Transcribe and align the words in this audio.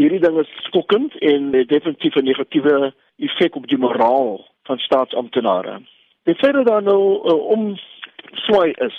hierdie 0.00 0.22
ding 0.22 0.38
is 0.40 0.50
skokkend 0.68 1.16
en 1.32 1.50
definitief 1.52 2.16
'n 2.16 2.24
negatiewe 2.24 2.92
effek 3.26 3.56
op 3.56 3.66
die 3.68 3.78
moraal 3.78 4.46
van 4.68 4.78
staatsamptenare. 4.78 5.80
Die 6.24 6.34
feit 6.34 6.54
dat 6.54 6.66
daar 6.66 6.82
nou 6.82 7.02
uh, 7.28 7.34
om 7.54 7.76
swaai 8.32 8.72
is, 8.86 8.98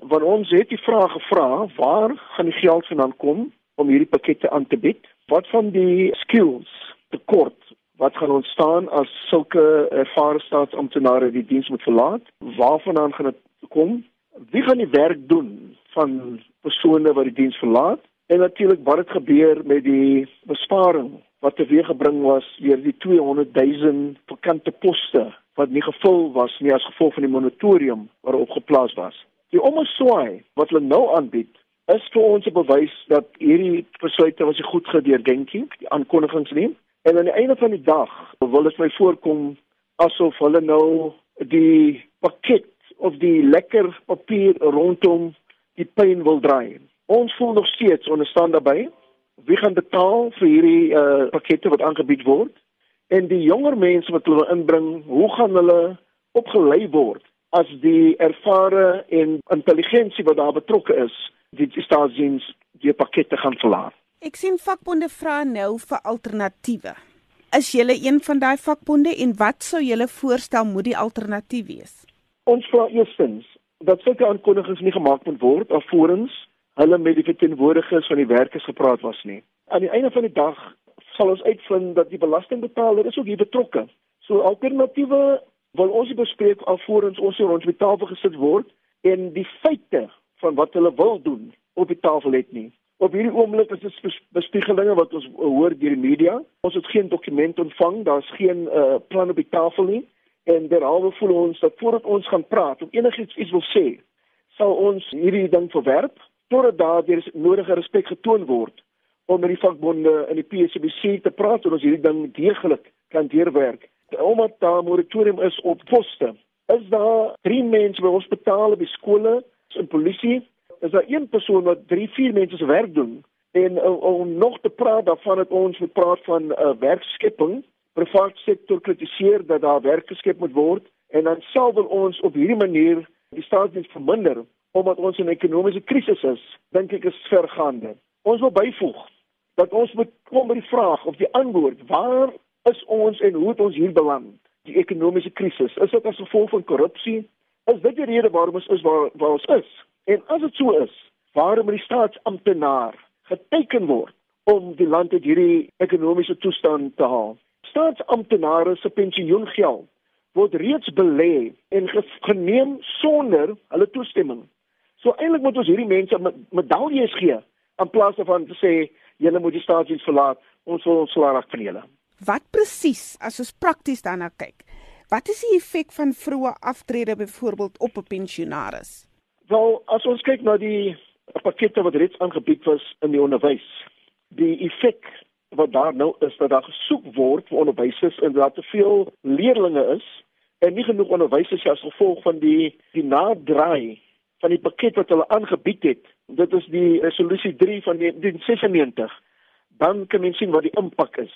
want 0.00 0.22
ons 0.22 0.50
het 0.50 0.68
die 0.68 0.82
vraag 0.82 1.12
gevra, 1.12 1.66
waar 1.76 2.10
gaan 2.34 2.50
die 2.50 2.60
geld 2.60 2.86
vandaan 2.86 3.16
kom 3.16 3.52
om 3.74 3.88
hierdie 3.88 4.12
pakkette 4.14 4.50
aan 4.50 4.66
te 4.66 4.76
bied? 4.76 5.06
Wat 5.26 5.48
van 5.48 5.70
die 5.70 6.14
skills 6.24 6.70
tekort 7.10 7.58
wat 7.96 8.16
gaan 8.16 8.30
ontstaan 8.30 8.88
as 8.90 9.10
sulke 9.30 9.88
ervare 9.90 10.40
staatsamptenare 10.40 11.30
die 11.30 11.46
diens 11.46 11.68
moet 11.68 11.82
verlaat? 11.82 12.22
Waarvandaan 12.38 13.14
gaan 13.14 13.30
dit 13.30 13.68
kom? 13.68 14.04
Wie 14.50 14.62
gaan 14.62 14.78
die 14.78 14.90
werk 14.90 15.28
doen 15.28 15.76
van 15.94 16.40
persone 16.60 17.12
wat 17.12 17.24
die 17.24 17.38
diens 17.44 17.56
verlaat? 17.56 18.00
En 18.32 18.38
natuurlik 18.38 18.80
wat 18.82 18.96
het 18.96 19.10
gebeur 19.10 19.60
met 19.64 19.84
die 19.84 20.28
besparing 20.42 21.10
wat 21.38 21.56
teweeggebring 21.56 22.22
was 22.22 22.46
deur 22.64 22.82
die 22.82 22.94
200 22.98 23.54
000 23.54 24.14
vakante 24.26 24.70
poste 24.70 25.24
wat 25.54 25.68
nie 25.68 25.82
gevul 25.82 26.30
was 26.32 26.54
nie 26.60 26.72
as 26.72 26.86
gevolg 26.86 27.12
van 27.14 27.26
die 27.26 27.32
moratorium 27.32 28.06
waarop 28.20 28.50
geplaas 28.50 28.94
was. 28.96 29.18
Die 29.52 29.60
omswaai 29.60 30.40
wat 30.54 30.72
hulle 30.72 30.80
nou 30.80 31.02
aanbied 31.16 31.50
is 31.94 32.06
vir 32.14 32.22
ons 32.22 32.46
'n 32.46 32.56
bewys 32.56 32.94
dat 33.12 33.28
hierdie 33.38 33.84
besluite 34.00 34.44
was 34.44 34.60
goed 34.70 34.88
gedeurdenk, 34.88 35.50
die 35.50 35.90
aankondigings 35.90 36.50
nie. 36.50 36.70
En 37.02 37.18
aan 37.18 37.28
die 37.28 37.38
einde 37.40 37.56
van 37.56 37.70
die 37.70 37.82
dag 37.82 38.10
wil 38.38 38.62
dit 38.62 38.78
my 38.78 38.88
voorkom 38.90 39.56
asof 39.96 40.38
hulle 40.38 40.60
nou 40.60 41.12
die 41.36 42.04
pakket 42.20 42.72
of 42.96 43.12
die 43.16 43.42
lekker 43.44 44.00
papier 44.06 44.56
rondom 44.58 45.34
die 45.74 45.90
pyn 45.94 46.22
wil 46.22 46.40
draai. 46.40 46.80
Ons 47.12 47.34
voel 47.36 47.52
nog 47.52 47.66
steeds 47.66 48.08
onderstaan 48.08 48.50
daarbey. 48.50 48.90
Wie 49.44 49.56
gaan 49.56 49.74
betaal 49.74 50.30
vir 50.38 50.48
hierdie 50.48 50.84
uh 50.96 51.28
pakkette 51.34 51.68
wat 51.68 51.82
aangebied 51.84 52.22
word? 52.24 52.54
En 53.12 53.26
die 53.28 53.42
jonger 53.44 53.76
mense 53.76 54.12
wat 54.12 54.24
hulle 54.24 54.46
inbring, 54.54 54.86
hoe 55.04 55.28
gaan 55.36 55.58
hulle 55.58 55.80
opgelei 56.32 56.86
word 56.94 57.24
as 57.58 57.68
die 57.82 58.16
ervare 58.16 59.04
en 59.20 59.34
intelligensie 59.56 60.24
wat 60.24 60.38
daar 60.40 60.54
betrokke 60.56 60.96
is, 61.04 61.16
die 61.50 61.68
staatsdiens 61.84 62.46
die 62.80 62.94
pakkette 62.96 63.36
gaan 63.36 63.58
verlaat? 63.60 63.96
Ek 64.24 64.38
sien 64.40 64.56
vakbonde 64.68 65.10
vra 65.12 65.42
nou 65.44 65.76
vir 65.82 66.00
alternatiewe. 66.14 66.94
Is 67.58 67.74
julle 67.76 67.98
een 68.06 68.22
van 68.24 68.40
daai 68.40 68.56
vakbonde 68.56 69.12
en 69.26 69.34
wat 69.42 69.60
sou 69.66 69.82
julle 69.84 70.08
voorstel 70.08 70.64
moet 70.64 70.88
die 70.88 70.96
alternatief 70.96 71.68
wees? 71.68 71.92
Ons 72.48 72.64
vra 72.72 72.88
eerstens 72.88 73.44
dat 73.84 74.00
sulke 74.00 74.24
aankondigings 74.24 74.80
nie 74.80 74.94
gemaak 74.96 75.28
moet 75.28 75.40
word 75.44 75.76
alvorens 75.76 76.32
hulle 76.80 76.98
met 76.98 77.14
die 77.14 77.24
verteenwoordigers 77.24 78.06
van 78.06 78.16
die 78.16 78.26
werkers 78.26 78.64
gepraat 78.64 79.00
was 79.00 79.22
nie. 79.22 79.42
Aan 79.68 79.80
die 79.80 79.90
einde 79.90 80.10
van 80.10 80.22
die 80.26 80.32
dag 80.32 80.58
sal 81.16 81.28
ons 81.28 81.42
uitvind 81.42 81.94
dat 81.94 82.10
die 82.10 82.18
belastingbetaler 82.18 83.06
is 83.06 83.18
ook 83.18 83.28
hier 83.28 83.40
betrokke. 83.40 83.86
So 84.18 84.40
alternatiewe 84.40 85.42
wil 85.72 85.88
ons 85.88 86.14
bespreek 86.14 86.60
alvorens 86.60 87.18
ons 87.18 87.36
hier 87.36 87.48
rond 87.48 87.64
die 87.64 87.76
tafel 87.76 88.06
gesit 88.12 88.36
word 88.36 88.70
en 89.00 89.32
die 89.32 89.46
feite 89.60 90.06
van 90.44 90.54
wat 90.54 90.72
hulle 90.78 90.94
wil 90.96 91.20
doen 91.22 91.52
op 91.74 91.88
die 91.88 92.00
tafel 92.00 92.32
het 92.32 92.52
nie. 92.52 92.70
Op 93.02 93.12
hierdie 93.12 93.34
oomblik 93.34 93.70
is 93.74 93.80
dit 93.82 94.18
bespiegelinge 94.36 94.94
wat 94.94 95.14
ons 95.16 95.26
hoor 95.36 95.74
deur 95.74 95.94
die 95.96 96.04
media. 96.08 96.38
Ons 96.62 96.74
het 96.78 96.86
geen 96.86 97.08
dokument 97.08 97.58
ontvang, 97.58 98.02
daar's 98.06 98.28
geen 98.38 98.68
uh, 98.68 99.00
plan 99.08 99.30
op 99.30 99.36
die 99.36 99.48
tafel 99.50 99.88
nie 99.90 100.02
en 100.50 100.68
derhalwe 100.68 101.12
voel 101.18 101.34
ons 101.34 101.60
dat 101.60 101.74
voordat 101.78 102.04
ons 102.04 102.28
gaan 102.28 102.46
praat 102.46 102.82
of 102.82 102.88
enigiets 102.90 103.36
iets 103.36 103.50
wil 103.54 103.62
sê, 103.70 103.84
sal 104.58 104.72
ons 104.74 105.06
hierdie 105.14 105.48
ding 105.50 105.68
verwerp 105.70 106.18
totdat 106.52 106.78
daar 106.78 107.04
weer 107.04 107.30
nodige 107.32 107.74
respek 107.74 108.06
getoon 108.06 108.44
word 108.44 108.84
om 109.32 109.40
met 109.40 109.52
die 109.54 109.62
vakbonde 109.62 110.12
in 110.28 110.40
die 110.40 110.48
PSBC 110.52 111.22
te 111.24 111.30
praat 111.30 111.64
oor 111.64 111.78
ons 111.78 111.84
hierdie 111.86 112.04
ding 112.04 112.24
deeglik 112.36 112.90
kan 113.14 113.30
deurwerk. 113.32 113.88
Omdat 114.18 114.58
daar 114.58 114.82
'n 114.82 114.88
moratorium 114.90 115.40
is 115.40 115.60
op 115.60 115.84
poste, 115.90 116.34
is 116.76 116.84
daar 116.88 117.36
drie 117.42 117.64
mense 117.64 118.00
by 118.02 118.08
hospitale, 118.08 118.76
by 118.76 118.84
skole, 118.84 119.44
in 119.74 119.86
polisie, 119.86 120.48
is 120.80 120.90
daar 120.90 121.04
een 121.06 121.28
persoon 121.28 121.62
wat 121.62 121.88
drie, 121.88 122.08
vier 122.08 122.32
mense 122.32 122.56
se 122.56 122.64
werk 122.64 122.94
doen. 122.94 123.24
En 123.50 123.72
uh, 123.72 124.02
om 124.02 124.34
nog 124.34 124.60
te 124.60 124.68
praat 124.68 125.06
daarvan 125.06 125.36
dat 125.36 125.48
ons 125.48 125.78
moet 125.78 125.92
praat 125.92 126.24
van 126.24 126.42
'n 126.46 126.52
uh, 126.52 126.74
werkskepping, 126.78 127.64
privaat 127.92 128.36
sektor 128.36 128.80
kritiseer 128.80 129.46
dat 129.46 129.60
daar 129.60 129.80
werk 129.80 130.06
geskep 130.06 130.38
moet 130.38 130.52
word 130.52 130.84
en 131.08 131.24
dan 131.24 131.40
sal 131.40 131.72
ons 131.72 132.20
op 132.20 132.34
hierdie 132.34 132.56
manier 132.56 133.08
die 133.30 133.42
staatsdiens 133.42 133.88
verminder 133.92 134.44
omdat 134.72 134.96
ons 134.96 135.18
in 135.18 135.26
'n 135.26 135.36
ekonomiese 135.36 135.80
krisis 135.80 136.22
is, 136.22 136.42
dink 136.68 136.92
ek 136.92 137.04
is 137.04 137.26
vergaande. 137.28 137.96
Ons 138.22 138.40
wil 138.40 138.50
byvoeg 138.50 139.08
dat 139.54 139.72
ons 139.72 139.92
moet 139.92 140.10
kom 140.30 140.46
by 140.48 140.54
die 140.54 140.70
vraag 140.72 141.04
of 141.04 141.16
die 141.16 141.32
antwoord, 141.32 141.86
waar 141.86 142.32
is 142.70 142.84
ons 142.84 143.20
en 143.20 143.32
hoe 143.32 143.48
het 143.48 143.60
ons 143.60 143.74
hier 143.76 143.92
beland? 143.92 144.34
Die 144.62 144.76
ekonomiese 144.76 145.30
krisis, 145.30 145.76
is 145.76 145.90
dit 145.90 146.06
as 146.06 146.16
gevolg 146.16 146.50
van 146.50 146.64
korrupsie? 146.64 147.28
Is 147.64 147.80
dit 147.80 147.96
die 147.96 148.04
rede 148.04 148.30
waarom 148.30 148.54
ons 148.54 148.66
is 148.66 148.82
waar 148.82 149.10
waar 149.14 149.36
ons 149.36 149.44
is? 149.44 149.70
En 150.04 150.22
as 150.26 150.40
dit 150.40 150.54
so 150.54 150.70
is, 150.70 151.12
waarom 151.32 151.64
moet 151.64 151.74
die 151.74 151.84
staatsamptenaar 151.84 152.94
geteken 153.30 153.86
word 153.86 154.14
om 154.44 154.74
die 154.74 154.88
land 154.88 155.12
uit 155.12 155.24
hierdie 155.24 155.68
ekonomiese 155.76 156.36
toestand 156.36 156.96
te 156.96 157.04
haal? 157.04 157.36
Staatsamptenare 157.70 158.76
se 158.76 158.88
pensioengeld 158.88 159.86
word 160.32 160.54
reeds 160.54 160.88
belê 160.96 161.52
en 161.68 161.88
geneem 162.28 162.76
sonder 162.80 163.54
hulle 163.68 163.88
toestemming. 163.90 164.42
So 165.02 165.14
eintlik 165.18 165.42
moet 165.42 165.58
ons 165.58 165.66
hierdie 165.70 165.88
mense 165.88 166.18
medaljes 166.54 167.14
gee 167.18 167.38
in 167.82 167.90
plaas 167.90 168.16
daarvan 168.16 168.46
te 168.46 168.56
sê 168.60 168.72
julle 169.22 169.40
moet 169.42 169.56
die 169.56 169.62
staatsdiens 169.64 170.04
verlaat, 170.06 170.38
ons 170.64 170.84
wil 170.86 171.02
ons 171.04 171.14
salaris 171.14 171.48
van 171.50 171.62
julle. 171.66 171.82
Wat 172.26 172.44
presies 172.54 173.16
as 173.20 173.40
ons 173.42 173.50
prakties 173.64 174.04
daarna 174.06 174.30
kyk? 174.38 174.62
Wat 175.10 175.28
is 175.28 175.42
die 175.44 175.56
effek 175.58 175.90
van 175.92 176.14
vroeë 176.16 176.54
aftrede 176.72 177.16
byvoorbeeld 177.16 177.80
op 177.86 177.98
'n 177.98 178.08
pensionaris? 178.14 179.06
Wel, 179.48 179.82
as 179.86 180.06
ons 180.06 180.22
kyk 180.22 180.42
na 180.42 180.56
die 180.56 180.96
pakkette 181.42 181.82
wat 181.82 181.94
reeds 181.94 182.18
aangebied 182.18 182.64
was 182.64 182.84
in 183.00 183.10
die 183.10 183.20
onderwys, 183.20 183.66
die 184.28 184.56
effek 184.68 185.04
wat 185.48 185.72
daar 185.72 185.94
nou 185.94 186.14
is 186.20 186.36
dat 186.38 186.50
daar 186.50 186.62
gesoek 186.62 187.14
word 187.14 187.48
vir 187.48 187.58
onderwysers 187.58 188.18
en 188.18 188.32
dat 188.32 188.54
te 188.54 188.62
veel 188.62 189.12
leerders 189.20 190.00
is 190.00 190.06
en 190.58 190.74
nie 190.74 190.84
genoeg 190.84 191.08
onderwysers 191.08 191.66
as 191.66 191.80
gevolg 191.80 192.22
van 192.22 192.38
die 192.38 192.78
die 192.92 193.04
naderdraai 193.04 194.00
van 194.42 194.50
die 194.50 194.62
pakket 194.62 194.96
wat 194.98 195.10
hulle 195.12 195.28
aangebied 195.30 195.84
het, 195.86 196.06
dit 196.26 196.54
is 196.58 196.64
die 196.74 197.00
resolusie 197.00 197.54
3 197.56 197.82
van 197.82 197.98
1996, 198.02 199.12
dan 199.78 200.06
kan 200.06 200.20
mens 200.20 200.36
sien 200.36 200.50
wat 200.50 200.66
die 200.66 200.74
impak 200.80 201.16
is. 201.22 201.34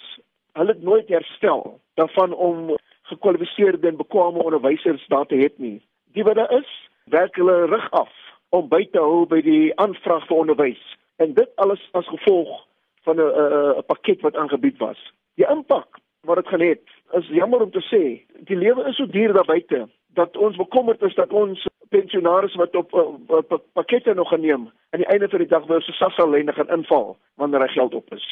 Hulle 0.58 0.74
het 0.74 0.82
nooit 0.82 1.08
herstel 1.08 1.78
daarvan 1.94 2.34
om 2.34 2.74
gekwalifiseerde 3.12 3.88
en 3.88 4.00
bekwame 4.00 4.42
onderwysers 4.42 5.06
daar 5.12 5.26
te 5.26 5.38
hê 5.38 5.50
nie. 5.62 5.78
Die 6.18 6.24
wat 6.26 6.34
daar 6.40 6.50
is, 6.58 6.70
werk 7.04 7.36
hulle 7.38 7.66
rug 7.70 7.90
af 7.90 8.10
om 8.48 8.66
by 8.68 8.82
te 8.90 8.98
hou 8.98 9.26
by 9.30 9.38
die 9.44 9.70
aanvraag 9.78 10.26
vir 10.26 10.40
onderwys. 10.42 10.82
En 11.22 11.34
dit 11.34 11.52
alles 11.62 11.82
as 11.92 12.08
gevolg 12.10 12.50
van 13.06 13.20
'n 13.20 13.30
'n 13.78 13.86
pakket 13.86 14.20
wat 14.20 14.36
aangebied 14.36 14.78
was. 14.78 14.98
Die 15.34 15.46
impak 15.46 15.98
wat 16.26 16.36
dit 16.36 16.48
gaan 16.48 16.60
hê, 16.60 16.74
is 17.12 17.28
jammer 17.28 17.62
om 17.62 17.70
te 17.70 17.84
sê, 17.92 18.02
die 18.50 18.56
lewe 18.56 18.88
is 18.88 18.96
so 18.96 19.06
duur 19.06 19.32
daar 19.32 19.44
buite 19.44 19.88
dat 20.08 20.36
ons 20.36 20.56
bekommerd 20.56 21.02
is 21.02 21.14
dat 21.14 21.32
ons 21.32 21.66
pensionaars 21.96 22.54
wat 22.54 22.76
op, 22.76 22.92
op, 22.92 23.30
op, 23.30 23.52
op 23.52 23.64
pakkette 23.72 24.14
nog 24.14 24.28
geneem 24.28 24.70
aan 24.90 25.00
die 25.00 25.06
einde 25.06 25.28
van 25.28 25.38
die 25.38 25.48
dag 25.48 25.66
wou 25.66 25.80
se 25.80 25.92
sassa 25.92 26.26
lêne 26.26 26.52
gaan 26.52 26.72
inval 26.78 27.16
wanneer 27.34 27.64
hy 27.66 27.72
geld 27.78 27.94
op 27.94 28.12
is. 28.14 28.26